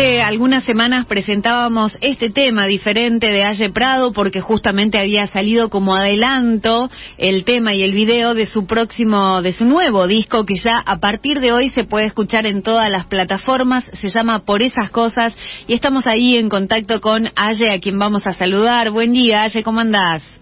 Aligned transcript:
hace 0.00 0.22
algunas 0.22 0.64
semanas 0.64 1.04
presentábamos 1.04 1.94
este 2.00 2.30
tema 2.30 2.64
diferente 2.64 3.26
de 3.26 3.44
Aye 3.44 3.68
Prado 3.68 4.12
porque 4.12 4.40
justamente 4.40 4.98
había 4.98 5.26
salido 5.26 5.68
como 5.68 5.94
adelanto 5.94 6.88
el 7.18 7.44
tema 7.44 7.74
y 7.74 7.82
el 7.82 7.92
video 7.92 8.32
de 8.32 8.46
su 8.46 8.64
próximo, 8.64 9.42
de 9.42 9.52
su 9.52 9.66
nuevo 9.66 10.06
disco 10.06 10.46
que 10.46 10.54
ya 10.54 10.78
a 10.78 11.00
partir 11.00 11.40
de 11.40 11.52
hoy 11.52 11.68
se 11.68 11.84
puede 11.84 12.06
escuchar 12.06 12.46
en 12.46 12.62
todas 12.62 12.90
las 12.90 13.06
plataformas, 13.06 13.84
se 13.92 14.08
llama 14.08 14.46
Por 14.46 14.62
esas 14.62 14.88
cosas 14.88 15.34
y 15.68 15.74
estamos 15.74 16.06
ahí 16.06 16.38
en 16.38 16.48
contacto 16.48 17.02
con 17.02 17.28
Aye 17.36 17.70
a 17.70 17.78
quien 17.78 17.98
vamos 17.98 18.26
a 18.26 18.32
saludar. 18.32 18.90
Buen 18.90 19.12
día, 19.12 19.42
Aye, 19.42 19.62
¿cómo 19.62 19.80
andás? 19.80 20.39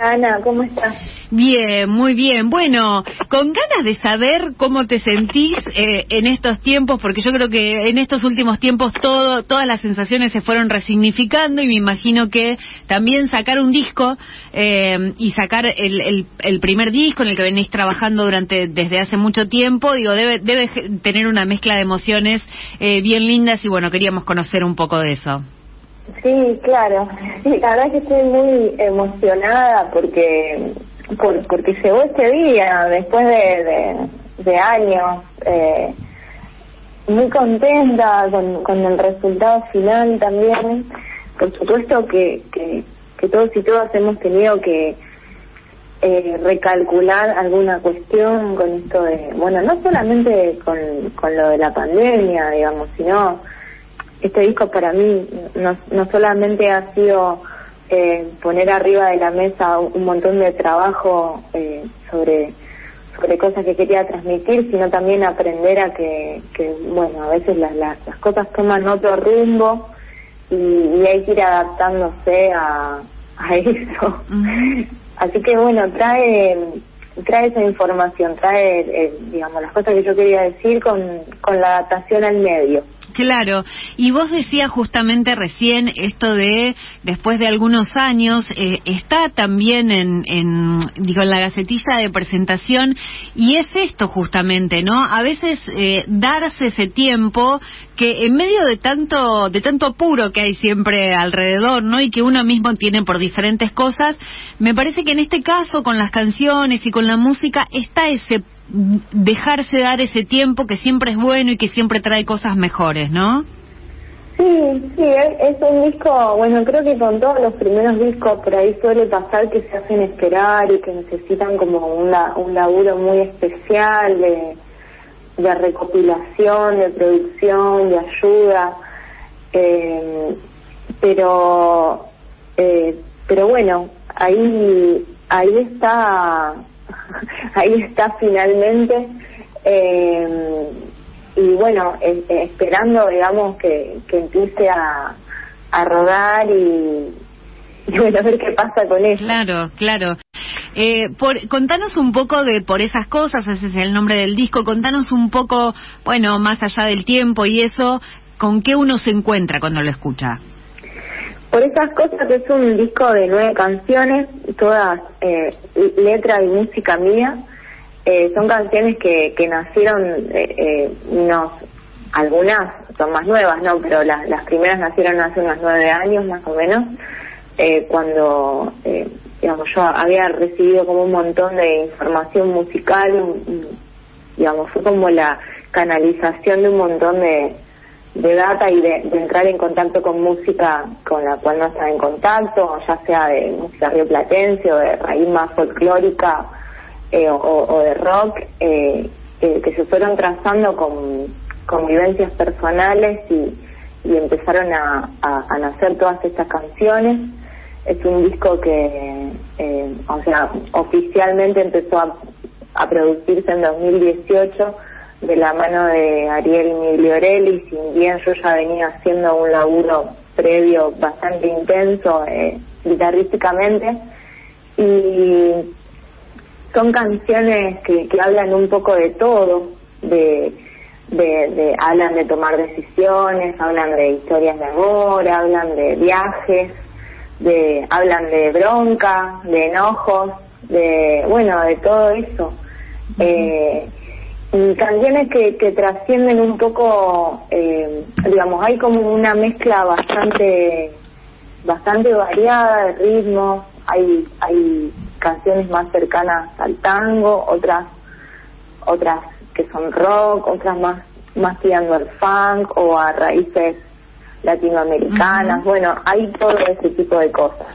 Ana, 0.00 0.40
¿cómo 0.42 0.62
estás? 0.62 0.96
Bien, 1.30 1.86
muy 1.90 2.14
bien. 2.14 2.48
Bueno, 2.48 3.04
con 3.28 3.52
ganas 3.52 3.84
de 3.84 3.96
saber 3.96 4.54
cómo 4.56 4.86
te 4.86 4.98
sentís 4.98 5.52
eh, 5.74 6.06
en 6.08 6.26
estos 6.26 6.58
tiempos, 6.62 6.98
porque 7.02 7.20
yo 7.20 7.30
creo 7.30 7.50
que 7.50 7.90
en 7.90 7.98
estos 7.98 8.24
últimos 8.24 8.58
tiempos 8.58 8.94
todo, 9.02 9.42
todas 9.42 9.66
las 9.66 9.82
sensaciones 9.82 10.32
se 10.32 10.40
fueron 10.40 10.70
resignificando 10.70 11.60
y 11.60 11.66
me 11.66 11.74
imagino 11.74 12.30
que 12.30 12.56
también 12.86 13.28
sacar 13.28 13.60
un 13.60 13.72
disco 13.72 14.16
eh, 14.54 15.12
y 15.18 15.32
sacar 15.32 15.66
el, 15.66 16.26
el, 16.38 16.60
primer 16.60 16.92
disco 16.92 17.22
en 17.22 17.28
el 17.28 17.36
que 17.36 17.42
venís 17.42 17.68
trabajando 17.68 18.24
durante 18.24 18.68
desde 18.68 19.00
hace 19.00 19.18
mucho 19.18 19.48
tiempo, 19.48 19.92
digo, 19.92 20.12
debe, 20.12 20.38
debe 20.38 20.70
tener 21.02 21.26
una 21.26 21.44
mezcla 21.44 21.74
de 21.74 21.82
emociones 21.82 22.42
eh, 22.78 23.02
bien 23.02 23.26
lindas 23.26 23.62
y 23.62 23.68
bueno, 23.68 23.90
queríamos 23.90 24.24
conocer 24.24 24.64
un 24.64 24.74
poco 24.74 24.98
de 24.98 25.12
eso. 25.12 25.44
Sí, 26.22 26.58
claro. 26.62 27.08
La 27.44 27.70
verdad 27.70 27.90
que 27.92 27.98
estoy 27.98 28.22
muy 28.24 28.74
emocionada 28.78 29.90
porque 29.90 30.72
por, 31.16 31.46
porque 31.46 31.72
llegó 31.82 32.02
este 32.02 32.30
día 32.30 32.84
después 32.86 33.26
de, 33.26 33.96
de, 34.38 34.56
años. 34.56 35.24
Eh, 35.44 35.94
muy 37.08 37.28
contenta 37.28 38.28
con, 38.30 38.62
con 38.62 38.78
el 38.78 38.98
resultado 38.98 39.62
final 39.72 40.18
también. 40.18 40.84
Por 41.38 41.52
supuesto 41.56 42.06
que, 42.06 42.42
que, 42.52 42.84
que 43.18 43.28
todos 43.28 43.54
y 43.56 43.62
todas 43.62 43.94
hemos 43.94 44.18
tenido 44.18 44.60
que 44.60 44.94
eh, 46.02 46.40
recalcular 46.42 47.30
alguna 47.30 47.78
cuestión 47.80 48.56
con 48.56 48.70
esto 48.70 49.02
de, 49.02 49.32
bueno, 49.36 49.60
no 49.62 49.82
solamente 49.82 50.58
con, 50.64 50.78
con 51.14 51.36
lo 51.36 51.50
de 51.50 51.58
la 51.58 51.72
pandemia, 51.72 52.50
digamos, 52.50 52.88
sino 52.96 53.40
este 54.20 54.40
disco 54.40 54.70
para 54.70 54.92
mí 54.92 55.26
no, 55.54 55.76
no 55.90 56.04
solamente 56.06 56.70
ha 56.70 56.92
sido 56.94 57.42
eh, 57.88 58.28
poner 58.42 58.70
arriba 58.70 59.10
de 59.10 59.16
la 59.16 59.30
mesa 59.30 59.78
un 59.78 60.04
montón 60.04 60.38
de 60.38 60.52
trabajo 60.52 61.42
eh, 61.52 61.84
sobre 62.10 62.52
sobre 63.16 63.36
cosas 63.36 63.64
que 63.64 63.74
quería 63.74 64.06
transmitir, 64.06 64.70
sino 64.70 64.88
también 64.88 65.24
aprender 65.24 65.78
a 65.80 65.92
que, 65.92 66.40
que 66.54 66.72
bueno, 66.88 67.24
a 67.24 67.30
veces 67.30 67.56
las, 67.58 67.74
las, 67.74 67.98
cosas 68.20 68.50
toman 68.52 68.86
otro 68.88 69.16
rumbo 69.16 69.88
y, 70.48 70.54
y, 70.54 71.06
hay 71.06 71.22
que 71.24 71.32
ir 71.32 71.42
adaptándose 71.42 72.52
a, 72.52 73.00
a 73.36 73.56
eso. 73.56 74.22
Así 75.16 75.42
que 75.42 75.56
bueno, 75.56 75.90
trae 75.92 76.56
trae 77.24 77.48
esa 77.48 77.62
información, 77.62 78.34
trae, 78.36 78.80
eh, 78.80 79.12
digamos, 79.30 79.62
las 79.62 79.72
cosas 79.72 79.94
que 79.94 80.02
yo 80.02 80.14
quería 80.14 80.42
decir 80.42 80.82
con, 80.82 81.00
con 81.40 81.60
la 81.60 81.78
adaptación 81.78 82.24
al 82.24 82.38
medio. 82.38 82.82
Claro, 83.20 83.66
y 83.98 84.12
vos 84.12 84.30
decías 84.30 84.70
justamente 84.70 85.34
recién 85.34 85.92
esto 85.94 86.32
de, 86.32 86.74
después 87.02 87.38
de 87.38 87.48
algunos 87.48 87.94
años, 87.94 88.46
eh, 88.56 88.78
está 88.86 89.28
también 89.28 89.90
en, 89.90 90.22
en, 90.24 90.80
digo, 90.96 91.20
en 91.20 91.28
la 91.28 91.38
gacetilla 91.38 91.98
de 91.98 92.08
presentación, 92.08 92.96
y 93.36 93.56
es 93.56 93.66
esto 93.74 94.08
justamente, 94.08 94.82
¿no? 94.82 95.04
A 95.04 95.20
veces 95.20 95.60
eh, 95.68 96.04
darse 96.06 96.68
ese 96.68 96.88
tiempo 96.88 97.60
que 97.94 98.24
en 98.24 98.36
medio 98.36 98.64
de 98.64 98.78
tanto, 98.78 99.50
de 99.50 99.60
tanto 99.60 99.88
apuro 99.88 100.32
que 100.32 100.40
hay 100.40 100.54
siempre 100.54 101.14
alrededor, 101.14 101.82
¿no? 101.82 102.00
Y 102.00 102.08
que 102.08 102.22
uno 102.22 102.42
mismo 102.42 102.74
tiene 102.76 103.02
por 103.02 103.18
diferentes 103.18 103.70
cosas, 103.72 104.18
me 104.58 104.74
parece 104.74 105.04
que 105.04 105.12
en 105.12 105.18
este 105.18 105.42
caso, 105.42 105.82
con 105.82 105.98
las 105.98 106.10
canciones 106.10 106.86
y 106.86 106.90
con 106.90 107.06
la 107.06 107.18
música, 107.18 107.68
está 107.70 108.08
ese 108.08 108.42
dejarse 109.12 109.78
dar 109.78 110.00
ese 110.00 110.24
tiempo 110.24 110.66
que 110.66 110.76
siempre 110.76 111.12
es 111.12 111.16
bueno 111.16 111.52
y 111.52 111.56
que 111.56 111.68
siempre 111.68 112.00
trae 112.00 112.24
cosas 112.24 112.56
mejores, 112.56 113.10
¿no? 113.10 113.44
Sí, 114.36 114.92
sí, 114.96 115.04
es 115.04 115.56
un 115.60 115.90
disco, 115.90 116.36
bueno, 116.36 116.64
creo 116.64 116.82
que 116.82 116.98
con 116.98 117.20
todos 117.20 117.42
los 117.42 117.52
primeros 117.54 117.98
discos 118.00 118.38
por 118.40 118.54
ahí 118.54 118.74
suele 118.80 119.06
pasar 119.06 119.50
que 119.50 119.60
se 119.62 119.76
hacen 119.76 120.00
esperar 120.02 120.72
y 120.72 120.80
que 120.80 120.92
necesitan 120.92 121.58
como 121.58 121.86
una, 121.86 122.34
un 122.36 122.54
laburo 122.54 122.96
muy 122.96 123.20
especial 123.20 124.18
de, 124.18 124.56
de 125.36 125.54
recopilación, 125.54 126.78
de 126.78 126.88
producción, 126.88 127.90
de 127.90 127.98
ayuda, 127.98 128.76
eh, 129.52 130.36
pero, 131.00 132.06
eh, 132.56 132.98
pero 133.26 133.48
bueno, 133.48 133.90
ahí, 134.14 135.04
ahí 135.28 135.58
está 135.70 136.54
ahí 137.54 137.82
está 137.82 138.14
finalmente. 138.18 139.08
Eh, 139.64 140.68
y 141.36 141.48
bueno, 141.54 141.94
esperando, 142.28 143.08
digamos, 143.08 143.56
que, 143.56 143.98
que 144.08 144.18
empiece 144.18 144.68
a, 144.68 145.14
a 145.70 145.84
rodar 145.84 146.46
y, 146.50 147.14
bueno, 147.86 148.18
a 148.18 148.22
ver 148.22 148.38
qué 148.38 148.52
pasa 148.52 148.86
con 148.88 149.04
eso. 149.04 149.24
Claro, 149.24 149.70
claro. 149.76 150.16
Eh, 150.74 151.10
por, 151.18 151.48
contanos 151.48 151.96
un 151.96 152.12
poco 152.12 152.44
de 152.44 152.60
Por 152.60 152.80
esas 152.80 153.08
cosas, 153.08 153.46
ese 153.46 153.66
es 153.66 153.74
el 153.74 153.92
nombre 153.92 154.16
del 154.16 154.36
disco, 154.36 154.64
contanos 154.64 155.10
un 155.10 155.30
poco, 155.30 155.74
bueno, 156.04 156.38
más 156.38 156.62
allá 156.62 156.84
del 156.84 157.04
tiempo 157.04 157.44
y 157.44 157.60
eso, 157.60 158.00
¿con 158.38 158.62
qué 158.62 158.76
uno 158.76 158.98
se 158.98 159.10
encuentra 159.10 159.58
cuando 159.58 159.82
lo 159.82 159.90
escucha? 159.90 160.38
Por 161.50 161.64
esas 161.64 161.90
cosas 161.94 162.30
es 162.30 162.48
un 162.48 162.76
disco 162.76 163.12
de 163.12 163.26
nueve 163.26 163.54
canciones, 163.54 164.28
todas 164.56 165.00
eh, 165.20 165.52
letra 165.96 166.40
y 166.42 166.46
música 166.46 166.96
mía. 166.96 167.38
Eh, 168.04 168.32
son 168.34 168.46
canciones 168.46 168.96
que, 168.98 169.34
que 169.36 169.48
nacieron, 169.48 170.04
eh, 170.32 170.54
eh 170.56 170.90
unos, 171.10 171.52
algunas 172.12 172.72
son 172.96 173.10
más 173.10 173.26
nuevas, 173.26 173.60
¿no? 173.62 173.80
Pero 173.80 174.04
las, 174.04 174.28
las 174.28 174.44
primeras 174.44 174.78
nacieron 174.78 175.20
hace 175.20 175.40
unos 175.40 175.58
nueve 175.60 175.90
años 175.90 176.24
más 176.24 176.46
o 176.46 176.54
menos, 176.54 176.84
eh, 177.58 177.84
cuando, 177.88 178.72
digamos, 179.42 179.66
yo 179.74 179.82
había 179.82 180.28
recibido 180.28 180.86
como 180.86 181.02
un 181.02 181.12
montón 181.12 181.56
de 181.56 181.86
información 181.86 182.48
musical, 182.50 183.34
digamos, 184.36 184.70
fue 184.70 184.84
como 184.84 185.10
la 185.10 185.38
canalización 185.72 186.62
de 186.62 186.68
un 186.68 186.78
montón 186.78 187.20
de 187.20 187.56
de 188.14 188.34
data 188.34 188.70
y 188.70 188.80
de, 188.80 188.96
entrar 189.12 189.46
en 189.46 189.56
contacto 189.56 190.02
con 190.02 190.20
música 190.20 190.84
con 191.06 191.24
la 191.24 191.36
cual 191.36 191.58
no 191.60 191.66
estaba 191.66 191.90
en 191.90 191.98
contacto, 191.98 192.78
ya 192.86 192.96
sea 193.06 193.28
de 193.28 193.52
música 193.52 193.90
rioplatense 193.90 194.72
o 194.72 194.76
de 194.76 194.96
raíz 194.96 195.28
más 195.28 195.50
folclórica 195.52 196.46
eh, 197.12 197.28
o, 197.30 197.80
de 197.80 197.94
rock, 197.94 198.40
eh, 198.58 199.08
que 199.40 199.74
se 199.74 199.84
fueron 199.84 200.16
trazando 200.16 200.76
con, 200.76 201.26
con 201.66 201.86
vivencias 201.86 202.30
personales 202.32 203.20
y, 203.30 203.54
y 204.04 204.16
empezaron 204.16 204.72
a, 204.72 205.08
a, 205.22 205.58
nacer 205.58 205.96
todas 205.96 206.22
estas 206.24 206.46
canciones. 206.48 207.20
Es 207.86 208.04
un 208.04 208.28
disco 208.28 208.60
que, 208.60 209.32
eh, 209.58 209.94
o 210.08 210.22
sea, 210.22 210.50
oficialmente 210.72 211.62
empezó 211.62 211.98
a, 211.98 212.16
a 212.74 212.88
producirse 212.88 213.50
en 213.50 213.62
2018 213.62 214.76
de 215.20 215.36
la 215.36 215.52
mano 215.52 215.86
de 215.86 216.28
Ariel 216.28 216.74
Migliorelli, 216.74 217.60
si 217.68 217.76
bien 217.98 218.18
yo 218.24 218.32
ya 218.32 218.54
venía 218.54 218.88
haciendo 218.88 219.36
un 219.36 219.52
laburo 219.52 220.08
previo 220.34 220.92
bastante 220.98 221.46
intenso 221.46 222.24
eh, 222.26 222.58
guitarrísticamente 222.84 223.96
y 224.78 225.52
son 226.72 226.92
canciones 226.92 227.80
que, 227.82 228.08
que 228.08 228.20
hablan 228.20 228.54
un 228.54 228.68
poco 228.68 228.94
de 228.94 229.10
todo, 229.10 229.68
de, 230.00 230.52
de, 231.08 231.74
hablan 231.78 232.14
de 232.14 232.24
tomar 232.24 232.56
decisiones, 232.56 233.60
hablan 233.60 233.96
de 233.96 234.10
historias 234.10 234.58
de 234.58 234.64
amor, 234.64 235.28
hablan 235.28 235.74
de 235.76 235.96
viajes, 235.96 236.72
de 237.40 237.86
hablan 237.90 238.26
de 238.30 238.52
bronca, 238.52 239.40
de 239.44 239.66
enojos, 239.66 240.30
de 240.62 241.24
bueno, 241.28 241.60
de 241.62 241.76
todo 241.76 242.10
eso. 242.10 242.52
eh, 243.18 243.86
canciones 244.50 245.28
que, 245.30 245.56
que 245.56 245.72
trascienden 245.72 246.40
un 246.40 246.58
poco, 246.58 247.44
eh, 247.50 248.04
digamos, 248.24 248.64
hay 248.64 248.78
como 248.78 249.12
una 249.12 249.34
mezcla 249.34 249.84
bastante 249.84 250.92
bastante 251.64 252.12
variada 252.12 252.86
de 252.86 252.92
ritmos, 252.92 253.64
hay 253.86 254.26
hay 254.40 254.92
canciones 255.18 255.70
más 255.70 255.90
cercanas 255.92 256.58
al 256.58 256.74
tango, 256.76 257.44
otras 257.48 257.86
otras 258.86 259.20
que 259.54 259.68
son 259.68 259.92
rock, 259.92 260.46
otras 260.48 260.78
más 260.78 261.02
más 261.36 261.60
tirando 261.60 261.94
al 261.94 262.06
funk 262.06 262.76
o 262.76 262.98
a 262.98 263.12
raíces 263.12 263.76
latinoamericanas, 264.42 265.64
bueno, 265.64 265.94
hay 266.04 266.30
todo 266.38 266.56
ese 266.58 266.90
tipo 266.90 267.18
de 267.18 267.30
cosas. 267.30 267.66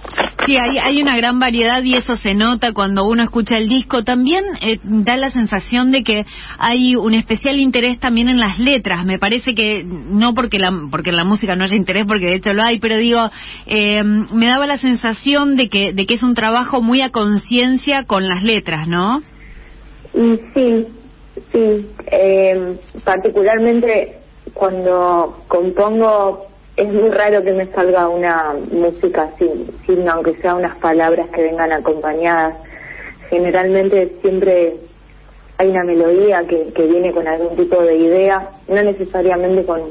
Sí, 0.46 0.58
hay, 0.58 0.78
hay 0.78 1.02
una 1.02 1.16
gran 1.18 1.40
variedad 1.40 1.82
y 1.84 1.96
eso 1.96 2.16
se 2.16 2.34
nota 2.34 2.74
cuando 2.74 3.06
uno 3.06 3.24
escucha 3.24 3.58
el 3.58 3.68
disco. 3.68 4.04
También 4.04 4.44
eh, 4.62 4.80
da 4.84 5.18
la 5.18 5.30
sensación 5.30 5.92
de 5.92 6.04
que 6.04 6.26
hay 6.58 6.96
un 6.96 7.14
especial 7.14 7.60
interés 7.60 8.00
también 8.00 8.30
en 8.30 8.40
las 8.40 8.60
letras. 8.60 9.06
Me 9.06 9.20
parece 9.20 9.54
que 9.56 9.84
no 9.84 10.34
porque 10.34 10.60
la 10.60 10.72
porque 10.92 11.12
en 11.12 11.18
la 11.18 11.24
música 11.24 11.56
no 11.56 11.64
haya 11.64 11.76
interés, 11.76 12.06
porque 12.08 12.26
de 12.26 12.36
hecho 12.36 12.54
lo 12.54 12.64
hay, 12.64 12.80
pero 12.80 12.96
digo, 12.98 13.30
eh, 13.66 14.04
me 14.04 14.48
daba 14.48 14.66
la 14.66 14.78
sensación 14.78 15.56
de 15.56 15.70
que 15.70 15.94
de 15.94 16.06
que 16.06 16.16
es 16.16 16.24
un 16.24 16.36
trabajo 16.36 16.82
muy 16.82 17.02
a 17.02 17.12
conciencia 17.12 18.06
con 18.06 18.28
las 18.28 18.44
letras, 18.44 18.88
¿no? 18.88 19.22
Sí, 20.14 20.88
sí. 21.52 21.88
Eh, 22.12 22.78
particularmente 23.04 24.20
cuando 24.54 25.44
compongo 25.48 26.48
es 26.78 26.92
muy 26.92 27.10
raro 27.10 27.42
que 27.44 27.54
me 27.54 27.68
salga 27.68 28.10
una 28.10 28.54
música 28.72 29.30
sin, 29.38 29.68
sin 29.86 30.08
aunque 30.10 30.34
sea 30.36 30.56
unas 30.56 30.78
palabras 30.80 31.30
que 31.30 31.44
vengan 31.44 31.72
acompañadas. 31.72 32.58
Generalmente 33.30 34.12
siempre 34.22 34.74
hay 35.58 35.70
una 35.70 35.84
melodía 35.86 36.44
que, 36.48 36.74
que 36.74 36.84
viene 36.84 37.14
con 37.14 37.28
algún 37.28 37.56
tipo 37.56 37.82
de 37.82 37.96
idea, 37.96 38.50
no 38.68 38.82
necesariamente 38.84 39.66
con 39.66 39.82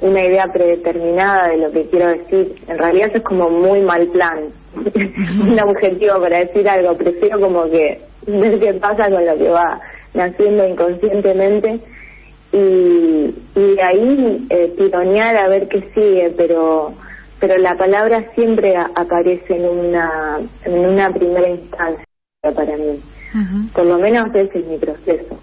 una 0.00 0.24
idea 0.24 0.46
predeterminada 0.52 1.48
de 1.48 1.58
lo 1.58 1.70
que 1.70 1.88
quiero 1.88 2.08
decir. 2.08 2.56
En 2.66 2.76
realidad 2.76 3.10
es 3.14 3.22
como 3.22 3.48
muy 3.48 3.82
mal 3.82 4.08
plan, 4.08 4.46
un 5.48 5.60
objetivo 5.60 6.20
para 6.20 6.40
decir 6.40 6.68
algo. 6.68 6.96
Prefiero 6.96 7.40
como 7.40 7.70
que 7.70 8.00
ver 8.26 8.58
qué 8.58 8.74
pasa 8.74 9.08
con 9.10 9.24
lo 9.24 9.38
que 9.38 9.48
va 9.48 9.80
naciendo 10.12 10.66
inconscientemente 10.66 11.78
y, 12.56 13.34
y 13.54 13.80
ahí 13.80 14.46
eh, 14.48 14.74
tironear 14.78 15.36
a 15.36 15.48
ver 15.48 15.68
qué 15.68 15.82
sigue, 15.94 16.32
pero 16.36 16.94
pero 17.38 17.58
la 17.58 17.76
palabra 17.76 18.32
siempre 18.34 18.74
aparece 18.76 19.56
en 19.56 19.66
una 19.66 20.40
en 20.64 20.86
una 20.86 21.12
primera 21.12 21.50
instancia 21.50 22.06
para 22.54 22.76
mí. 22.76 22.98
Por 23.74 23.84
lo 23.84 23.98
menos 23.98 24.34
ese 24.34 24.60
es 24.60 24.66
mi 24.66 24.78
proceso. 24.78 25.38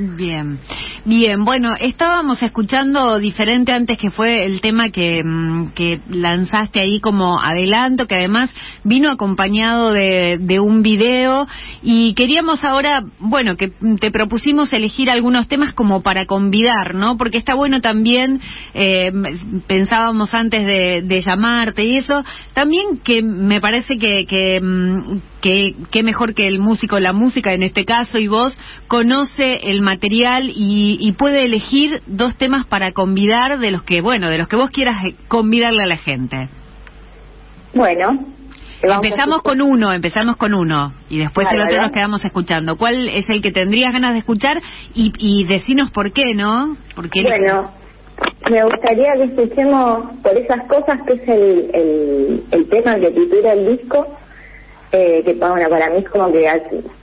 Bien, 0.00 0.60
bien. 1.04 1.44
Bueno, 1.44 1.74
estábamos 1.74 2.40
escuchando 2.44 3.18
diferente 3.18 3.72
antes 3.72 3.98
que 3.98 4.12
fue 4.12 4.44
el 4.44 4.60
tema 4.60 4.90
que, 4.90 5.24
mm, 5.24 5.72
que 5.74 6.00
lanzaste 6.08 6.78
ahí 6.78 7.00
como 7.00 7.40
adelanto, 7.40 8.06
que 8.06 8.14
además 8.14 8.54
vino 8.84 9.10
acompañado 9.10 9.90
de, 9.90 10.38
de, 10.38 10.60
un 10.60 10.82
video 10.82 11.48
y 11.82 12.14
queríamos 12.14 12.64
ahora, 12.64 13.02
bueno, 13.18 13.56
que 13.56 13.72
te 13.98 14.12
propusimos 14.12 14.72
elegir 14.72 15.10
algunos 15.10 15.48
temas 15.48 15.72
como 15.72 16.00
para 16.00 16.26
convidar, 16.26 16.94
¿no? 16.94 17.16
Porque 17.16 17.38
está 17.38 17.54
bueno 17.54 17.80
también, 17.80 18.40
eh, 18.74 19.10
pensábamos 19.66 20.32
antes 20.32 20.64
de, 20.64 21.02
de, 21.02 21.20
llamarte 21.22 21.82
y 21.84 21.96
eso, 21.96 22.22
también 22.54 23.00
que 23.02 23.20
me 23.20 23.60
parece 23.60 23.96
que, 23.98 24.26
que, 24.26 24.60
mm, 24.60 25.20
que, 25.40 25.74
que 25.90 26.02
mejor 26.02 26.34
que 26.34 26.48
el 26.48 26.58
músico, 26.58 26.98
la 26.98 27.12
música 27.12 27.52
en 27.52 27.62
este 27.62 27.84
caso 27.84 28.18
y 28.18 28.28
vos, 28.28 28.58
conoce 28.88 29.70
el 29.70 29.80
material 29.80 30.50
y, 30.54 31.12
puede 31.18 31.44
elegir 31.44 32.02
dos 32.06 32.36
temas 32.36 32.64
para 32.66 32.92
convidar 32.92 33.58
de 33.58 33.72
los 33.72 33.82
que, 33.82 34.00
bueno, 34.00 34.30
de 34.30 34.38
los 34.38 34.46
que 34.46 34.56
vos 34.56 34.70
quieras 34.70 35.04
eh, 35.04 35.14
convidarle 35.26 35.82
a 35.82 35.86
la 35.86 35.96
gente. 35.96 36.48
Bueno. 37.74 38.26
Empezamos 38.80 39.42
con 39.42 39.60
uno, 39.60 39.92
empezamos 39.92 40.36
con 40.36 40.54
uno 40.54 40.92
y 41.08 41.18
después 41.18 41.48
el 41.50 41.60
otro 41.60 41.82
nos 41.82 41.90
quedamos 41.90 42.24
escuchando. 42.24 42.76
¿Cuál 42.76 43.08
es 43.08 43.28
el 43.28 43.42
que 43.42 43.50
tendrías 43.50 43.92
ganas 43.92 44.12
de 44.12 44.20
escuchar 44.20 44.60
y, 44.94 45.12
y 45.18 45.44
decinos 45.44 45.90
por 45.90 46.12
qué, 46.12 46.32
no? 46.34 46.76
Porque 46.94 47.22
bueno, 47.22 47.72
me 48.48 48.62
gustaría 48.62 49.14
que 49.14 49.24
escuchemos 49.24 50.10
por 50.22 50.38
esas 50.38 50.68
cosas 50.68 51.00
que 51.06 51.14
es 51.14 51.28
el, 51.28 51.70
el, 51.74 52.44
el 52.52 52.68
tema 52.68 52.94
que 53.00 53.10
titula 53.10 53.52
el 53.52 53.76
disco 53.76 54.06
eh, 54.92 55.22
que 55.24 55.34
bueno, 55.34 55.68
para 55.68 55.90
mí 55.90 55.98
es 55.98 56.08
como 56.08 56.32
que 56.32 56.38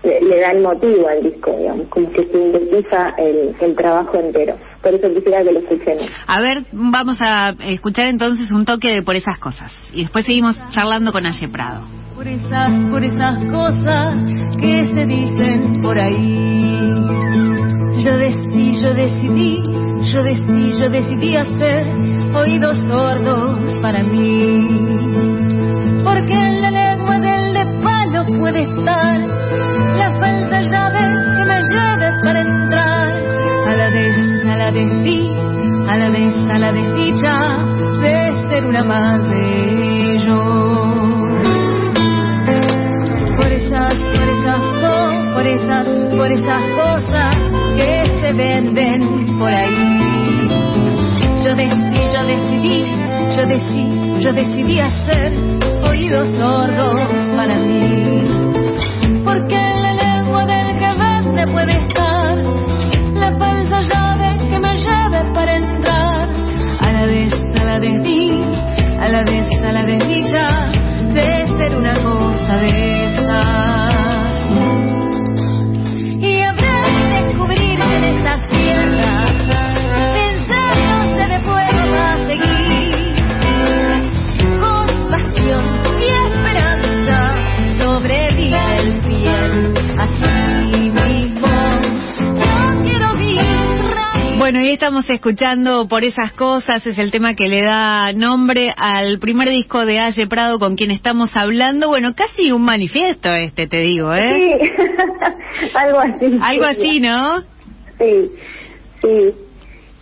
le, 0.03 0.39
da 0.39 0.51
el 0.51 0.63
motivo 0.63 1.07
al 1.07 1.21
disco, 1.21 1.55
digamos, 1.55 1.87
como 1.89 2.11
que 2.11 2.25
sintetiza 2.25 3.13
el, 3.17 3.55
el 3.59 3.75
trabajo 3.75 4.17
entero. 4.17 4.55
Por 4.81 4.93
eso 4.93 5.07
quisiera 5.13 5.43
que 5.43 5.51
lo 5.51 5.59
escuchemos. 5.59 6.07
A 6.27 6.41
ver, 6.41 6.63
vamos 6.71 7.17
a 7.19 7.55
escuchar 7.67 8.05
entonces 8.05 8.51
un 8.51 8.65
toque 8.65 8.89
de 8.89 9.01
por 9.01 9.15
esas 9.15 9.37
cosas. 9.39 9.75
Y 9.93 10.03
después 10.03 10.25
seguimos 10.25 10.57
charlando 10.69 11.11
con 11.11 11.25
Aye 11.25 11.47
Prado. 11.47 11.87
Por 12.15 12.27
esas, 12.27 12.71
por 12.91 13.03
esas 13.03 13.43
cosas 13.45 14.15
que 14.59 14.85
se 14.85 15.05
dicen 15.05 15.81
por 15.81 15.97
ahí. 15.99 16.93
Yo 18.03 18.17
decidí, 18.17 18.81
yo 18.81 18.93
decidí, 18.93 19.61
yo 20.13 20.23
decidí, 20.23 20.79
yo 20.79 20.89
decidí 20.89 21.35
hacer 21.35 21.87
oídos 22.35 22.77
sordos 22.87 23.79
para 23.79 24.03
mí. 24.03 24.67
Porque 26.03 26.33
en 26.33 26.61
la 26.61 26.84
puede 28.45 28.61
estar 28.61 29.17
la 29.97 30.19
falsa 30.19 30.61
llave 30.61 30.99
que 31.35 31.45
me 31.45 31.59
lleve 31.63 32.11
para 32.23 32.41
entrar 32.41 33.07
a 33.65 33.75
la 33.75 33.89
vez, 33.89 34.19
a 34.45 34.55
la 34.55 34.69
vez 34.69 35.45
a 35.87 35.97
la 35.97 36.09
vez, 36.11 36.35
a 36.51 36.59
la 36.59 36.71
desdicha 36.71 37.37
de 38.01 38.49
ser 38.49 38.65
una 38.67 38.83
más 38.83 39.27
de 39.29 40.13
ellos. 40.13 41.19
Por 43.35 43.51
esas, 43.51 43.95
por 43.99 44.27
esas, 44.35 44.61
por 45.33 45.47
esas, 45.47 45.87
por 46.15 46.31
esas 46.31 46.63
cosas 46.75 47.35
que 47.77 48.19
se 48.21 48.33
venden 48.33 49.39
por 49.39 49.51
ahí. 49.51 50.47
Yo 51.43 51.55
decidí, 51.55 51.99
yo 52.13 52.25
decidí, 52.27 53.04
yo 53.33 53.45
decidí, 53.45 54.19
yo 54.19 54.33
decidí 54.33 54.79
hacer 54.79 55.33
oídos 55.83 56.29
sordos 56.29 57.31
para 57.35 57.55
mí. 57.59 58.23
Porque 59.23 59.55
en 59.55 59.81
la 59.81 59.93
lengua 59.93 60.45
del 60.45 60.77
que 60.77 60.93
vende 60.93 61.47
puede 61.51 61.71
estar 61.71 62.37
la 63.13 63.31
falsa 63.37 63.81
llave 63.81 64.37
que 64.49 64.59
me 64.59 64.75
lleve 64.75 65.33
para 65.33 65.57
entrar 65.57 66.29
a 66.79 66.91
la 66.91 67.05
vez, 67.05 67.33
a 67.59 67.63
la 67.63 67.79
mí, 67.79 68.43
a 68.99 69.09
la 69.09 69.23
vez, 69.23 69.47
a 69.63 69.71
la 69.71 69.83
desdicha 69.83 70.71
de 71.13 71.47
ser 71.57 71.75
una 71.75 71.93
cosa 72.03 72.57
de 72.57 73.05
esas. 73.05 74.84
Estamos 94.75 95.09
escuchando 95.09 95.87
por 95.87 96.03
esas 96.03 96.33
cosas, 96.33 96.85
es 96.85 96.97
el 96.97 97.09
tema 97.09 97.33
que 97.33 97.47
le 97.47 97.63
da 97.63 98.11
nombre 98.11 98.73
al 98.75 99.19
primer 99.19 99.47
disco 99.47 99.85
de 99.85 99.99
Aye 99.99 100.27
Prado 100.27 100.59
con 100.59 100.75
quien 100.75 100.91
estamos 100.91 101.29
hablando. 101.33 101.87
Bueno, 101.87 102.13
casi 102.13 102.51
un 102.51 102.63
manifiesto 102.63 103.29
este, 103.33 103.67
te 103.67 103.79
digo, 103.79 104.13
¿eh? 104.13 104.59
Sí, 104.59 104.71
algo 105.75 105.99
así. 105.99 106.39
Algo 106.41 106.65
así, 106.65 106.99
¿no? 106.99 107.41
Sí, 107.97 108.31
sí. 109.01 109.33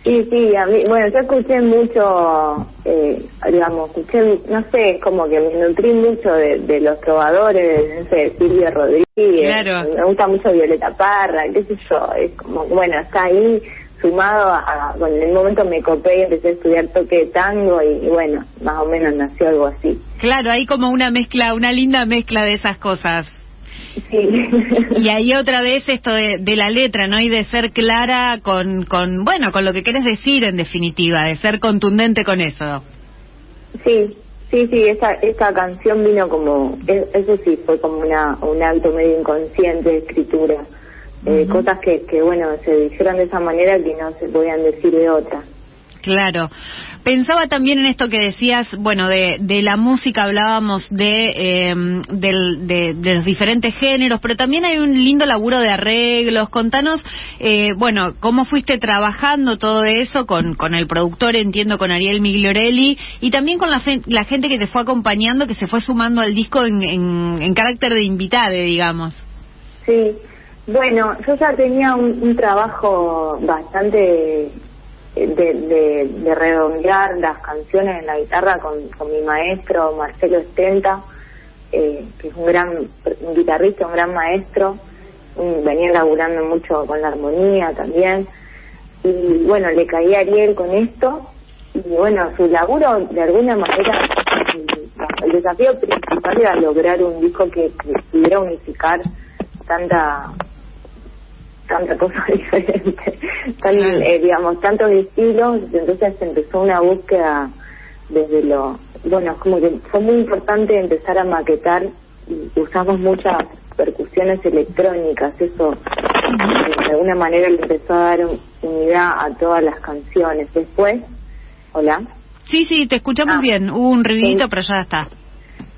Sí, 0.02 0.28
sí, 0.28 0.54
a 0.54 0.66
mí, 0.66 0.82
bueno, 0.86 1.08
yo 1.08 1.18
escuché 1.20 1.62
mucho, 1.62 2.66
eh, 2.84 3.24
digamos, 3.50 3.88
escuché, 3.88 4.38
no 4.50 4.62
sé, 4.70 5.00
como 5.02 5.26
que 5.26 5.40
me 5.40 5.66
nutrí 5.66 5.94
mucho 5.94 6.30
de, 6.30 6.80
los 6.80 7.00
trovadores, 7.00 8.04
no 8.04 8.10
sé, 8.10 8.34
Silvia 8.36 8.70
Rodríguez, 8.70 9.06
claro. 9.16 9.88
me 9.96 10.04
gusta 10.04 10.28
mucho 10.28 10.52
Violeta 10.52 10.90
Parra, 10.94 11.44
qué 11.54 11.64
sé 11.64 11.78
yo, 11.88 12.12
es 12.18 12.32
como, 12.32 12.66
bueno, 12.66 13.00
está 13.00 13.22
ahí 13.22 13.62
sumado 14.04 14.52
a, 14.52 14.94
bueno, 14.98 15.16
en 15.16 15.22
el 15.22 15.32
momento 15.32 15.64
me 15.64 15.80
copé 15.80 16.18
y 16.18 16.22
empecé 16.22 16.48
a 16.48 16.50
estudiar 16.50 16.88
toque 16.88 17.18
de 17.20 17.26
tango 17.26 17.80
y, 17.82 18.06
bueno, 18.08 18.44
más 18.62 18.82
o 18.82 18.86
menos 18.86 19.14
nació 19.14 19.48
algo 19.48 19.66
así. 19.66 19.98
Claro, 20.18 20.50
hay 20.50 20.66
como 20.66 20.90
una 20.90 21.10
mezcla, 21.10 21.54
una 21.54 21.72
linda 21.72 22.04
mezcla 22.04 22.44
de 22.44 22.52
esas 22.52 22.76
cosas. 22.76 23.30
Sí. 24.10 24.50
Y 24.96 25.08
ahí 25.08 25.34
otra 25.34 25.62
vez 25.62 25.88
esto 25.88 26.12
de, 26.12 26.38
de, 26.38 26.56
la 26.56 26.68
letra, 26.68 27.06
¿no? 27.06 27.18
Y 27.18 27.28
de 27.28 27.44
ser 27.44 27.70
clara 27.70 28.40
con, 28.42 28.84
con, 28.84 29.24
bueno, 29.24 29.52
con 29.52 29.64
lo 29.64 29.72
que 29.72 29.82
quieres 29.82 30.04
decir 30.04 30.44
en 30.44 30.56
definitiva, 30.56 31.24
de 31.24 31.36
ser 31.36 31.58
contundente 31.58 32.24
con 32.24 32.40
eso. 32.40 32.82
Sí, 33.84 34.16
sí, 34.50 34.66
sí, 34.68 34.82
esa, 34.84 35.12
esta 35.14 35.52
canción 35.54 36.04
vino 36.04 36.28
como, 36.28 36.78
e, 36.86 37.06
eso 37.14 37.36
sí, 37.38 37.58
fue 37.64 37.80
como 37.80 37.98
una, 37.98 38.36
un 38.42 38.62
acto 38.62 38.92
medio 38.92 39.18
inconsciente 39.18 39.88
de 39.88 39.98
escritura. 39.98 40.62
Eh, 41.26 41.46
cosas 41.50 41.78
que, 41.80 42.04
que, 42.06 42.22
bueno, 42.22 42.46
se 42.64 42.76
dijeron 42.76 43.16
de 43.16 43.24
esa 43.24 43.40
manera 43.40 43.78
que 43.82 43.94
no 43.94 44.12
se 44.18 44.28
podían 44.28 44.62
decir 44.62 44.92
de 44.92 45.08
otra. 45.08 45.42
Claro. 46.02 46.50
Pensaba 47.02 47.48
también 47.48 47.78
en 47.78 47.86
esto 47.86 48.08
que 48.08 48.18
decías, 48.18 48.66
bueno, 48.78 49.08
de, 49.08 49.36
de 49.40 49.60
la 49.60 49.76
música 49.76 50.24
hablábamos 50.24 50.86
de, 50.88 51.68
em, 51.68 52.02
de, 52.02 52.94
los 53.14 53.24
diferentes 53.26 53.74
géneros, 53.74 54.20
pero 54.22 54.36
también 54.36 54.64
hay 54.64 54.78
un 54.78 54.92
lindo 54.92 55.26
laburo 55.26 55.58
de 55.58 55.70
arreglos. 55.70 56.48
Contanos, 56.48 57.04
eh, 57.40 57.74
bueno, 57.76 58.14
cómo 58.20 58.46
fuiste 58.46 58.78
trabajando 58.78 59.58
todo 59.58 59.84
eso 59.84 60.26
con, 60.26 60.54
con 60.54 60.74
el 60.74 60.86
productor, 60.86 61.36
entiendo, 61.36 61.76
con 61.76 61.90
Ariel 61.90 62.22
Migliorelli, 62.22 62.98
y 63.20 63.30
también 63.30 63.58
con 63.58 63.70
la, 63.70 63.82
la 64.06 64.24
gente 64.24 64.48
que 64.48 64.58
te 64.58 64.66
fue 64.66 64.80
acompañando, 64.80 65.46
que 65.46 65.54
se 65.54 65.66
fue 65.66 65.82
sumando 65.82 66.22
al 66.22 66.34
disco 66.34 66.64
en, 66.64 66.82
en, 66.82 67.54
carácter 67.54 67.92
de 67.92 68.02
invitade, 68.02 68.62
digamos. 68.62 69.14
Sí, 69.84 70.12
bueno, 70.66 71.16
yo 71.26 71.34
ya 71.34 71.54
tenía 71.54 71.94
un 71.94 72.36
trabajo 72.36 73.38
bastante 73.40 74.50
de, 75.14 76.08
de, 76.12 76.34
redondear 76.34 77.16
las 77.18 77.38
canciones 77.38 78.00
en 78.00 78.06
la 78.06 78.18
guitarra 78.18 78.58
con, 78.58 79.10
mi 79.10 79.20
maestro 79.22 79.92
Marcelo 79.96 80.38
Estenta, 80.38 81.00
eh, 81.72 82.04
que 82.18 82.28
es 82.28 82.34
un 82.34 82.46
gran 82.46 82.88
guitarrista, 83.34 83.86
un 83.86 83.92
gran 83.92 84.12
maestro, 84.12 84.76
venía 85.36 85.92
laburando 85.92 86.44
mucho 86.44 86.84
con 86.86 87.00
la 87.00 87.08
armonía 87.08 87.72
también, 87.76 88.26
y 89.04 89.44
bueno, 89.44 89.70
le 89.70 89.86
caí 89.86 90.14
a 90.14 90.20
Ariel 90.20 90.54
con 90.54 90.70
esto, 90.70 91.28
y 91.74 91.94
bueno, 91.94 92.30
su 92.36 92.46
laburo 92.46 92.98
de 93.10 93.22
alguna 93.22 93.56
manera, 93.56 94.08
el 95.24 95.32
desafío 95.32 95.78
principal 95.78 96.40
era 96.40 96.54
lograr 96.56 97.02
un 97.02 97.20
disco 97.20 97.48
que 97.50 97.70
pudiera 98.10 98.40
unificar 98.40 99.00
tanta 99.66 100.32
tanta 101.66 101.96
cosa 101.96 102.24
diferente, 102.32 103.18
tan, 103.60 103.74
eh, 103.74 104.18
digamos, 104.22 104.60
tantos 104.60 104.90
estilos, 104.90 105.60
entonces 105.72 106.20
empezó 106.20 106.60
una 106.62 106.80
búsqueda 106.80 107.50
desde 108.08 108.42
lo, 108.44 108.78
bueno, 109.04 109.36
como 109.38 109.60
que 109.60 109.70
fue 109.90 110.00
muy 110.00 110.20
importante 110.20 110.78
empezar 110.78 111.18
a 111.18 111.24
maquetar, 111.24 111.86
y 112.26 112.58
usamos 112.58 112.98
muchas 112.98 113.46
percusiones 113.76 114.44
electrónicas, 114.44 115.38
eso 115.40 115.72
de 115.72 116.92
alguna 116.92 117.14
manera 117.14 117.48
le 117.48 117.60
empezó 117.60 117.94
a 117.94 117.98
dar 117.98 118.20
unidad 118.62 119.08
a 119.18 119.34
todas 119.38 119.62
las 119.62 119.80
canciones. 119.80 120.52
Después, 120.54 121.02
hola. 121.72 122.02
Sí, 122.44 122.64
sí, 122.64 122.86
te 122.86 122.96
escuchamos 122.96 123.36
ah. 123.38 123.42
bien, 123.42 123.70
hubo 123.70 123.88
un 123.88 124.04
ruidito, 124.04 124.48
pero 124.48 124.62
ya 124.62 124.80
está. 124.80 125.06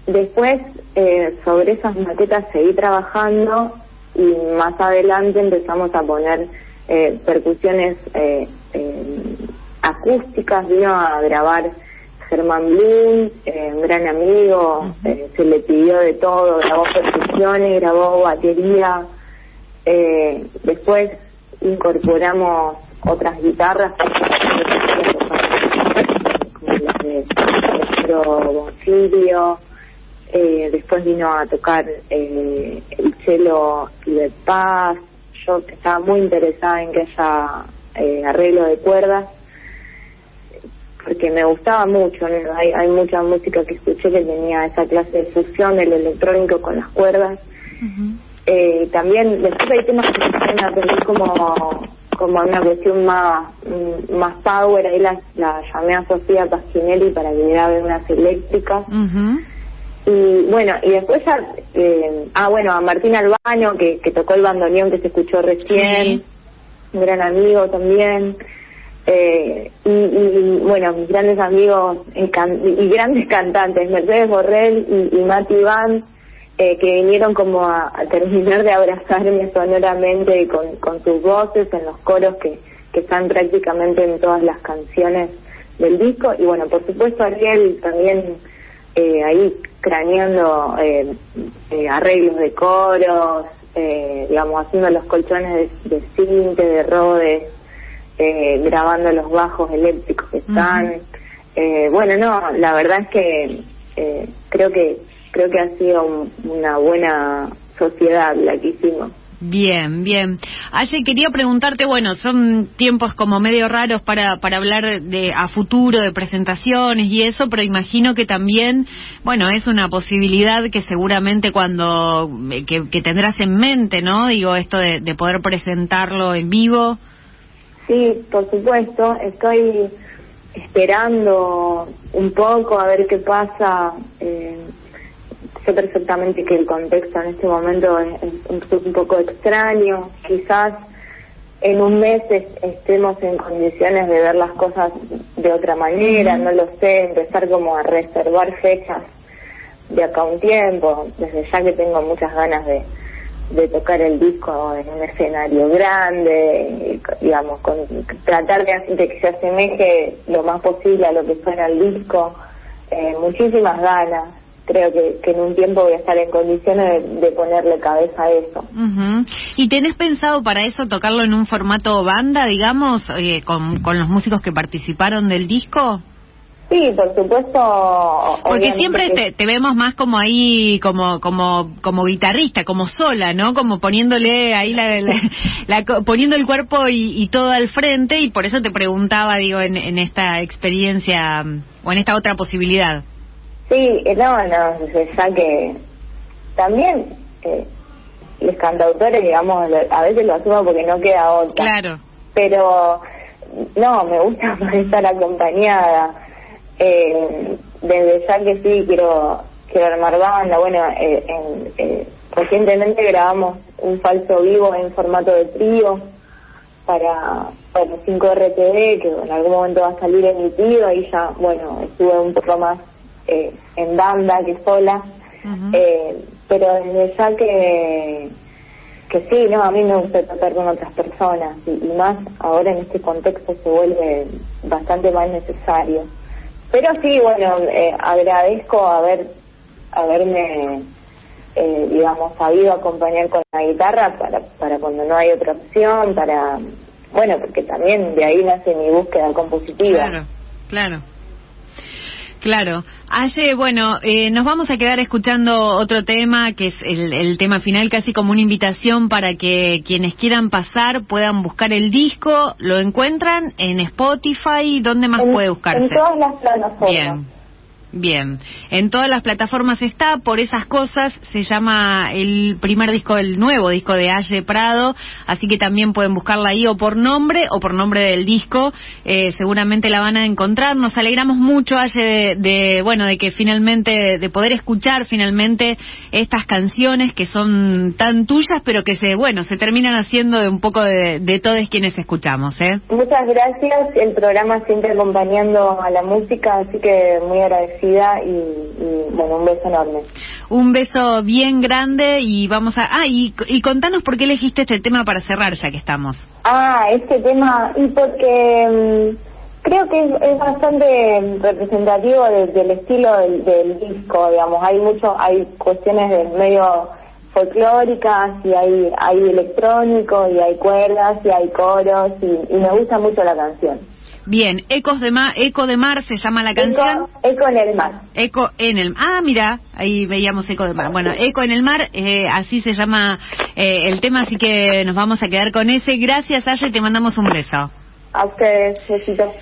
Después, 0.07 0.61
eh, 0.95 1.37
sobre 1.45 1.73
esas 1.73 1.97
maquetas 1.97 2.47
seguí 2.53 2.75
trabajando 2.75 3.75
y 4.17 4.35
más 4.57 4.75
adelante 4.81 5.41
empezamos 5.41 5.95
a 5.95 6.03
poner 6.03 6.49
eh, 6.89 7.19
percusiones 7.25 7.97
eh, 8.15 8.49
eh, 8.73 9.37
acústicas, 9.83 10.67
vino 10.69 10.91
a 10.95 11.21
grabar 11.21 11.71
Germán 12.29 12.67
Blum, 12.67 13.31
un 13.75 13.83
gran 13.83 14.09
amigo, 14.09 14.95
se 15.37 15.45
le 15.45 15.61
pidió 15.61 15.99
de 15.99 16.15
todo, 16.15 16.59
grabó 16.59 16.83
percusiones, 16.83 17.81
grabó 17.81 18.23
batería, 18.23 19.07
después 20.65 21.13
incorporamos 21.61 22.79
otras 23.03 23.41
guitarras 23.41 23.93
como 26.59 26.73
las 26.73 26.99
de 26.99 28.53
Bonfilio, 28.53 29.59
eh, 30.33 30.69
después 30.73 31.05
vino 31.05 31.33
a 31.33 31.47
tocar 31.47 31.87
eh, 32.11 32.83
el 32.91 33.16
cello 33.27 33.89
de 34.07 34.31
Paz. 34.47 34.97
Yo 35.47 35.59
estaba 35.59 35.99
muy 36.01 36.21
interesada 36.21 36.83
en 36.83 36.93
que 36.93 37.01
haya 37.03 37.65
eh, 37.97 38.25
arreglo 38.25 38.65
de 38.65 38.79
cuerdas, 38.79 39.27
porque 41.05 41.31
me 41.31 41.45
gustaba 41.45 41.87
mucho. 41.87 42.27
Hay, 42.57 42.73
hay 42.73 42.89
mucha 42.89 43.23
música 43.23 43.65
que 43.65 43.75
escuché 43.75 44.11
que 44.11 44.25
tenía 44.25 44.65
esa 44.65 44.85
clase 44.87 45.19
de 45.19 45.25
fusión 45.27 45.77
del 45.77 45.93
electrónico 45.93 46.61
con 46.61 46.77
las 46.77 46.89
cuerdas. 46.89 47.39
eh, 48.47 48.89
también 48.93 49.43
después 49.43 49.71
hay 49.71 49.85
temas 49.85 50.07
que 50.13 50.23
se 50.25 50.31
pueden 50.39 50.65
aprender 50.65 51.05
como 51.05 51.87
como 52.17 52.41
una 52.41 52.63
cuestión 52.63 53.05
más 53.05 53.45
más 54.11 54.35
power 54.43 54.87
ahí 54.87 54.99
la, 55.01 55.19
la 55.35 55.61
llamé 55.75 55.95
a 55.97 56.03
Sofía 56.05 56.47
Pasquinelli 56.47 57.11
para 57.13 57.31
que 57.31 57.47
grabe 57.49 57.83
unas 57.83 58.09
eléctricas 58.09 58.87
y 60.07 60.43
bueno, 60.51 60.75
y 60.83 60.91
después 60.91 61.25
ya, 61.25 61.37
eh, 61.75 62.29
ah, 62.35 62.49
bueno, 62.49 62.73
a 62.73 62.81
Martín 62.81 63.17
Albaño, 63.17 63.77
que, 63.77 63.99
que 63.99 64.13
tocó 64.13 64.35
el 64.35 64.43
bandoneón 64.43 64.91
que 64.91 64.99
se 64.99 65.09
escuchó 65.09 65.43
recién, 65.43 66.23
un 66.93 67.01
gran 67.01 67.21
amigo 67.21 67.69
también. 67.69 68.37
Eh, 69.09 69.71
y, 69.85 69.91
y, 69.91 70.59
bueno, 70.63 70.93
mis 70.93 71.09
grandes 71.09 71.39
amigos 71.39 71.99
y, 72.15 72.27
grandes 72.89 73.29
cantantes, 73.29 73.91
Mercedes 73.91 74.29
Borrell 74.29 74.87
y, 74.89 75.17
y 75.17 75.25
Mati 75.25 75.57
Van, 75.57 76.05
eh, 76.59 76.79
que 76.79 76.93
vinieron 76.95 77.35
como 77.35 77.65
a, 77.65 77.93
terminar 78.11 78.63
de 78.63 78.73
abrazarme 78.73 79.51
sonoramente 79.53 80.47
con, 80.49 80.77
con 80.77 81.03
sus 81.03 81.21
voces 81.21 81.73
en 81.73 81.85
los 81.85 81.99
coros 81.99 82.37
que, 82.37 82.59
que 82.93 83.01
están 83.01 83.27
prácticamente 83.29 84.05
en 84.05 84.21
todas 84.21 84.43
las 84.43 84.59
canciones 84.61 85.31
del 85.79 85.99
disco. 85.99 86.33
Y 86.39 86.45
bueno, 86.45 86.67
por 86.67 86.85
supuesto 86.87 87.25
Ariel 87.25 87.79
también 87.81 88.37
eh, 88.97 89.23
ahí 89.23 89.55
craneando 89.81 90.77
eh, 90.79 91.15
eh, 91.71 91.89
arreglos 91.89 92.37
de 92.37 92.53
coros, 92.55 93.47
eh, 93.75 94.27
digamos, 94.29 94.67
haciendo 94.67 94.91
los 94.91 95.05
colchones 95.05 95.71
de, 95.85 95.97
de 95.97 96.01
cinte, 96.17 96.65
de 96.65 96.83
rodes, 96.83 97.45
eh, 98.19 98.61
grabando 98.65 99.13
los 99.13 99.31
bajos 99.31 99.71
eléctricos 99.73 100.31
que 100.31 100.39
están. 100.39 100.95
eh, 101.55 101.89
bueno, 101.91 102.17
no, 102.17 102.53
la 102.53 102.73
verdad 102.75 103.01
es 103.01 103.09
que 103.09 103.61
eh, 103.97 104.29
creo 104.49 104.71
que 104.71 104.97
creo 105.31 105.51
que 105.51 105.59
ha 105.61 105.69
sido 105.77 106.27
una 106.45 106.79
buena 106.79 107.51
sociedad 107.79 108.35
la 108.37 108.57
que 108.57 108.69
hicimos. 108.69 109.11
Bien, 109.39 110.03
bien. 110.03 110.39
Ayer 110.73 111.03
quería 111.05 111.29
preguntarte, 111.29 111.85
bueno, 111.85 112.15
son 112.15 112.69
tiempos 112.77 113.13
como 113.15 113.39
medio 113.39 113.69
raros 113.69 114.01
para, 114.01 114.39
para 114.39 114.57
hablar 114.57 115.03
de 115.03 115.35
a 115.35 115.49
futuro, 115.49 116.01
de 116.01 116.11
presentaciones 116.11 117.07
y 117.07 117.23
eso, 117.23 117.51
pero 117.51 117.63
imagino 117.63 118.15
que 118.15 118.25
también, 118.25 118.87
bueno, 119.25 119.51
es 119.51 119.67
una 119.67 119.89
posibilidad 119.89 120.71
que 120.71 120.81
seguramente 120.81 121.53
cuando, 121.53 122.31
que, 122.67 122.89
que 122.89 123.03
tendrás 123.03 123.39
en 123.39 123.57
mente, 123.57 124.01
¿no? 124.01 124.29
Digo, 124.29 124.57
esto 124.57 124.79
de, 124.79 125.01
de 125.01 125.15
poder 125.15 125.43
presentarlo 125.43 126.35
en 126.35 126.49
vivo. 126.49 126.99
Sí, 127.87 128.15
por 128.31 128.51
supuesto, 128.51 129.17
estoy 129.21 129.91
esperando 130.55 131.89
un 132.15 132.33
poco 132.33 132.81
a 132.81 132.87
ver 132.87 133.07
qué 133.07 133.19
pasa. 133.19 133.93
Eh, 134.19 134.57
sé 135.67 135.73
perfectamente 135.73 136.45
que 136.45 136.55
el 136.55 136.67
contexto 136.67 137.21
en 137.21 137.31
este 137.31 137.47
momento 137.47 137.99
es, 137.99 138.23
un, 138.49 138.93
poco 138.93 139.19
extraño. 139.19 140.09
Quizás 140.27 140.75
en 141.61 141.81
un 141.81 142.01
mes 142.01 142.23
estemos 142.31 143.21
en 143.23 143.37
condiciones 143.37 144.09
de 144.09 144.15
ver 144.15 144.35
las 144.37 144.53
cosas 144.53 144.93
de 145.37 145.53
otra 145.53 145.75
manera, 145.75 146.39
no 146.39 146.53
lo 146.53 146.69
sé, 146.79 147.01
empezar 147.05 147.49
como 147.51 147.77
a 147.77 147.83
reservar 147.83 148.55
fechas 148.61 149.03
de 149.91 150.05
acá 150.05 150.25
un 150.25 150.41
tiempo, 150.41 151.09
desde 151.19 151.45
ya 151.51 151.63
que 151.63 151.73
tengo 151.73 152.01
muchas 152.03 152.35
ganas 152.35 152.65
de, 152.67 152.83
de 153.51 153.69
tocar 153.69 154.01
el 154.01 154.19
disco 154.19 154.75
en 154.75 154.89
un 154.89 155.03
escenario 155.03 155.69
grande, 155.69 157.01
digamos, 157.21 157.61
con 157.61 157.77
tratar 158.25 158.65
de, 158.65 158.95
de 158.95 159.09
que 159.09 159.21
se 159.21 159.29
asemeje 159.29 160.17
lo 160.29 160.43
más 160.43 160.61
posible 160.61 161.07
a 161.07 161.13
lo 161.13 161.25
que 161.25 161.37
suena 161.43 161.67
el 161.67 161.95
disco, 161.95 162.35
eh, 162.91 163.15
muchísimas 163.21 163.81
ganas, 163.81 164.46
creo 164.67 164.93
que, 164.93 165.31
en 165.31 165.41
un 165.41 165.55
tiempo 165.55 165.83
voy 165.83 165.93
a 165.93 165.97
estar 165.97 166.17
en 166.17 166.31
condiciones 166.31 167.21
de, 167.21 167.31
ponerle 167.33 167.79
cabeza 167.79 168.23
a 168.23 168.31
eso. 168.31 168.65
¿Y 169.57 169.69
tenés 169.69 169.97
pensado 169.97 170.43
para 170.43 170.67
eso 170.67 170.87
tocarlo 170.87 171.23
en 171.23 171.33
un 171.33 171.47
formato 171.47 172.03
banda, 172.05 172.47
digamos, 172.47 173.05
eh, 173.17 173.43
con, 173.45 173.81
con 173.83 173.99
los 173.99 174.09
músicos 174.09 174.43
que 174.43 174.53
participaron 174.53 175.29
del 175.29 175.47
disco? 175.47 176.01
Sí, 176.69 176.91
por 176.97 177.15
supuesto. 177.15 178.41
Porque 178.43 178.73
siempre 178.77 179.11
te, 179.37 179.47
vemos 179.47 179.77
más 179.77 179.95
como 179.95 180.19
ahí, 180.19 180.81
como 180.81 181.21
como 181.21 181.77
como 181.81 182.05
guitarrista, 182.05 182.65
como 182.65 182.89
sola, 182.89 183.33
¿no? 183.35 183.55
Como 183.55 183.79
poniéndole 183.79 184.53
ahí 184.53 184.75
la, 184.75 185.01
la, 185.69 185.85
poniendo 186.05 186.35
el 186.35 186.45
cuerpo 186.45 186.89
y, 186.89 187.23
y, 187.23 187.29
todo 187.29 187.53
al 187.53 187.69
frente 187.69 188.19
y 188.19 188.31
por 188.31 188.47
eso 188.47 188.61
te 188.63 188.73
preguntaba, 188.73 189.37
digo, 189.37 189.61
en, 189.61 189.77
en 189.77 189.99
esta 189.99 190.41
experiencia 190.41 191.45
o 191.85 191.93
en 191.93 191.99
esta 191.99 192.17
otra 192.17 192.35
posibilidad. 192.35 193.05
Sí, 193.69 194.03
no, 194.17 194.37
no, 194.47 194.87
ya 195.17 195.35
que 195.35 195.75
también 196.55 197.17
eh, 197.43 197.67
los 198.41 198.57
cantautores, 198.57 199.23
digamos, 199.23 199.71
a 199.91 200.03
veces 200.03 200.25
lo 200.25 200.35
asumo 200.35 200.65
porque 200.65 200.85
no 200.85 201.01
queda 201.01 201.33
otra. 201.33 201.65
Claro. 201.65 201.99
Pero 202.35 203.01
no, 203.77 204.05
me 204.05 204.21
gusta 204.21 204.59
estar 204.73 205.05
acompañada. 205.07 206.11
Eh, 206.79 207.57
desde 207.83 208.27
ya 208.27 208.39
que 208.39 208.63
sí, 208.63 208.85
quiero 208.87 209.41
quiero 209.71 209.95
armar 209.95 210.19
banda. 210.19 210.59
Bueno, 210.59 210.85
eh, 211.01 211.25
en, 211.27 211.73
eh, 211.79 212.07
recientemente 212.33 213.03
grabamos 213.05 213.59
un 213.79 214.01
falso 214.01 214.41
vivo 214.43 214.75
en 214.75 214.93
formato 214.93 215.33
de 215.33 215.47
trío 215.47 216.01
para, 216.85 217.49
para 217.73 217.87
5RTV, 218.07 219.03
que 219.03 219.09
en 219.25 219.31
algún 219.31 219.53
momento 219.53 219.81
va 219.81 219.89
a 219.89 219.99
salir 219.99 220.25
emitido, 220.25 220.87
ahí 220.87 221.09
ya, 221.11 221.31
bueno, 221.39 221.81
estuve 221.83 222.19
un 222.19 222.33
poco 222.33 222.59
más 222.59 222.79
eh, 223.27 223.53
en 223.77 223.97
banda 223.97 224.39
que 224.45 224.57
sola, 224.65 225.03
eh, 225.73 226.25
pero 226.49 226.75
desde 226.75 227.15
ya 227.17 227.37
que, 227.37 228.29
que 229.09 229.21
sí, 229.29 229.47
no, 229.51 229.63
a 229.63 229.71
mí 229.71 229.85
me 229.85 229.97
gusta 229.97 230.23
tratar 230.25 230.55
con 230.55 230.69
otras 230.69 230.93
personas 230.95 231.57
y, 231.67 231.71
y 231.71 231.93
más 231.97 232.17
ahora 232.41 232.73
en 232.73 232.79
este 232.79 233.01
contexto 233.01 233.55
se 233.55 233.69
vuelve 233.69 234.27
bastante 234.65 235.11
más 235.11 235.29
necesario. 235.31 236.05
Pero 236.73 236.89
sí, 237.01 237.21
bueno, 237.21 237.59
eh, 237.71 237.95
agradezco 237.99 238.87
haber 238.87 239.29
haberme, 239.93 240.83
eh, 241.55 241.89
digamos, 241.91 242.35
sabido 242.37 242.73
acompañar 242.73 243.29
con 243.31 243.43
la 243.53 243.63
guitarra 243.63 244.19
para, 244.19 244.41
para 244.59 244.79
cuando 244.79 245.05
no 245.05 245.17
hay 245.17 245.31
otra 245.31 245.53
opción, 245.53 246.15
para, 246.15 246.59
bueno, 247.13 247.39
porque 247.41 247.63
también 247.63 248.15
de 248.15 248.25
ahí 248.25 248.45
nace 248.45 248.75
mi 248.75 248.91
búsqueda 248.91 249.33
compositiva. 249.33 250.09
Claro, 250.09 250.25
claro. 250.69 251.16
Claro. 252.47 252.85
Aye, 253.09 253.55
bueno, 253.55 253.99
eh, 254.03 254.31
nos 254.31 254.45
vamos 254.45 254.71
a 254.71 254.77
quedar 254.79 255.01
escuchando 255.01 255.53
otro 255.65 256.05
tema, 256.05 256.53
que 256.53 256.69
es 256.69 256.77
el, 256.81 257.13
el, 257.13 257.39
tema 257.39 257.59
final, 257.59 257.91
casi 257.91 258.13
como 258.13 258.31
una 258.31 258.41
invitación 258.41 259.09
para 259.09 259.35
que 259.35 259.83
quienes 259.85 260.15
quieran 260.15 260.49
pasar 260.49 261.03
puedan 261.09 261.43
buscar 261.43 261.73
el 261.73 261.91
disco. 261.91 262.55
¿Lo 262.59 262.79
encuentran 262.79 263.53
en 263.59 263.81
Spotify? 263.81 264.79
¿Dónde 264.81 265.09
más 265.09 265.23
En- 265.23 265.33
puede 265.33 265.49
buscarse? 265.49 265.87
En 265.87 265.91
todas 265.91 266.17
las 266.19 266.35
plataformas. 266.41 266.89
Bien. 266.89 267.36
Bien, 267.99 268.39
en 268.71 268.91
todas 268.91 269.09
las 269.09 269.23
plataformas 269.23 269.81
está, 269.81 270.19
por 270.19 270.39
esas 270.39 270.67
cosas 270.67 271.19
se 271.33 271.43
llama 271.43 272.13
el 272.13 272.59
primer 272.61 272.91
disco, 272.91 273.17
el 273.17 273.39
nuevo 273.39 273.71
disco 273.71 273.95
de 273.95 274.11
Aye 274.11 274.43
Prado, 274.43 274.95
así 275.27 275.47
que 275.47 275.57
también 275.57 275.95
pueden 275.95 276.13
buscarla 276.13 276.51
ahí 276.51 276.67
o 276.67 276.77
por 276.77 276.97
nombre 276.97 277.47
o 277.51 277.59
por 277.59 277.73
nombre 277.73 278.01
del 278.01 278.27
disco, 278.27 278.73
eh, 279.05 279.33
seguramente 279.39 279.89
la 279.89 280.01
van 280.01 280.19
a 280.19 280.27
encontrar. 280.27 280.77
Nos 280.77 280.97
alegramos 280.99 281.39
mucho, 281.39 281.79
Aye, 281.79 282.03
de, 282.03 282.35
de, 282.37 282.83
bueno, 282.83 283.07
de 283.07 283.17
que 283.17 283.31
finalmente, 283.31 284.19
de 284.19 284.31
poder 284.31 284.53
escuchar 284.53 285.07
finalmente 285.07 285.79
estas 286.13 286.45
canciones 286.45 287.15
que 287.15 287.25
son 287.25 287.95
tan 287.97 288.27
tuyas, 288.27 288.61
pero 288.63 288.85
que 288.85 288.97
se, 288.97 289.15
bueno, 289.15 289.45
se 289.45 289.57
terminan 289.57 289.95
haciendo 289.95 290.39
de 290.39 290.51
un 290.51 290.61
poco 290.61 290.83
de, 290.83 291.21
de 291.21 291.41
todos 291.41 291.67
quienes 291.71 291.97
escuchamos, 291.97 292.61
¿eh? 292.61 292.73
Muchas 292.91 293.27
gracias, 293.27 293.97
el 293.97 294.13
programa 294.13 294.61
siempre 294.67 294.93
acompañando 294.93 295.81
a 295.81 295.89
la 295.89 296.03
música, 296.03 296.59
así 296.59 296.79
que 296.79 297.19
muy 297.27 297.41
agradecida 297.95 298.23
y, 298.25 298.31
y, 298.31 299.15
bueno, 299.17 299.37
un 299.37 299.45
beso 299.45 299.69
enorme. 299.69 300.01
Un 300.49 300.73
beso 300.73 301.23
bien 301.23 301.61
grande 301.61 302.19
y 302.21 302.47
vamos 302.49 302.77
a... 302.79 302.83
Ah, 302.91 303.07
y, 303.07 303.35
y 303.49 303.61
contanos 303.63 304.03
por 304.03 304.17
qué 304.17 304.25
elegiste 304.25 304.63
este 304.63 304.81
tema 304.81 305.05
para 305.05 305.21
cerrar 305.21 305.55
ya 305.55 305.71
que 305.71 305.77
estamos. 305.77 306.17
Ah, 306.45 306.89
este 306.91 307.21
tema, 307.21 307.73
y 307.77 307.89
porque 307.89 308.69
mm, 308.69 309.63
creo 309.63 309.89
que 309.89 310.05
es, 310.05 310.11
es 310.23 310.39
bastante 310.39 311.39
representativo 311.41 312.25
de- 312.25 312.47
del 312.49 312.71
estilo 312.73 313.17
del, 313.19 313.45
del 313.45 313.81
disco, 313.81 314.31
digamos, 314.31 314.63
hay 314.63 314.79
mucho, 314.79 315.15
hay 315.19 315.45
cuestiones 315.59 316.11
de 316.11 316.39
medio 316.39 316.89
folclóricas 317.33 318.31
y 318.45 318.55
hay, 318.55 318.91
hay 318.97 319.19
electrónico 319.19 320.27
y 320.31 320.39
hay 320.39 320.57
cuerdas 320.57 321.19
y 321.25 321.29
hay 321.29 321.49
coros 321.51 322.13
y, 322.23 322.55
y 322.55 322.57
me 322.57 322.71
gusta 322.71 322.99
mucho 322.99 323.23
la 323.25 323.37
canción. 323.37 323.79
Bien, 324.27 324.65
Ecos 324.69 325.01
de 325.01 325.13
Mar, 325.13 325.35
Eco 325.37 325.69
de 325.69 325.77
Mar 325.77 326.03
se 326.03 326.17
llama 326.17 326.43
la 326.43 326.53
canción. 326.53 327.07
Eco, 327.07 327.11
Eco 327.23 327.49
en 327.49 327.57
el 327.57 327.75
mar. 327.77 327.93
Eco 328.15 328.51
en 328.59 328.79
el 328.79 328.95
Ah, 328.99 329.21
mira, 329.23 329.61
ahí 329.73 330.05
veíamos 330.07 330.51
Eco 330.51 330.65
del 330.65 330.75
Mar. 330.75 330.91
Bueno, 330.91 331.13
Eco 331.17 331.43
en 331.43 331.53
el 331.53 331.63
Mar, 331.63 331.89
eh, 331.93 332.27
así 332.29 332.61
se 332.61 332.73
llama 332.73 333.21
eh, 333.55 333.89
el 333.89 334.01
tema, 334.01 334.23
así 334.23 334.37
que 334.37 334.85
nos 334.85 334.97
vamos 334.97 335.23
a 335.23 335.29
quedar 335.29 335.53
con 335.53 335.71
ese. 335.71 335.97
Gracias, 335.97 336.47
Aye, 336.49 336.73
te 336.73 336.81
mandamos 336.81 337.17
un 337.17 337.31
beso. 337.33 337.71
A 338.13 338.27
ustedes, 338.27 338.81
besitos. 338.89 339.37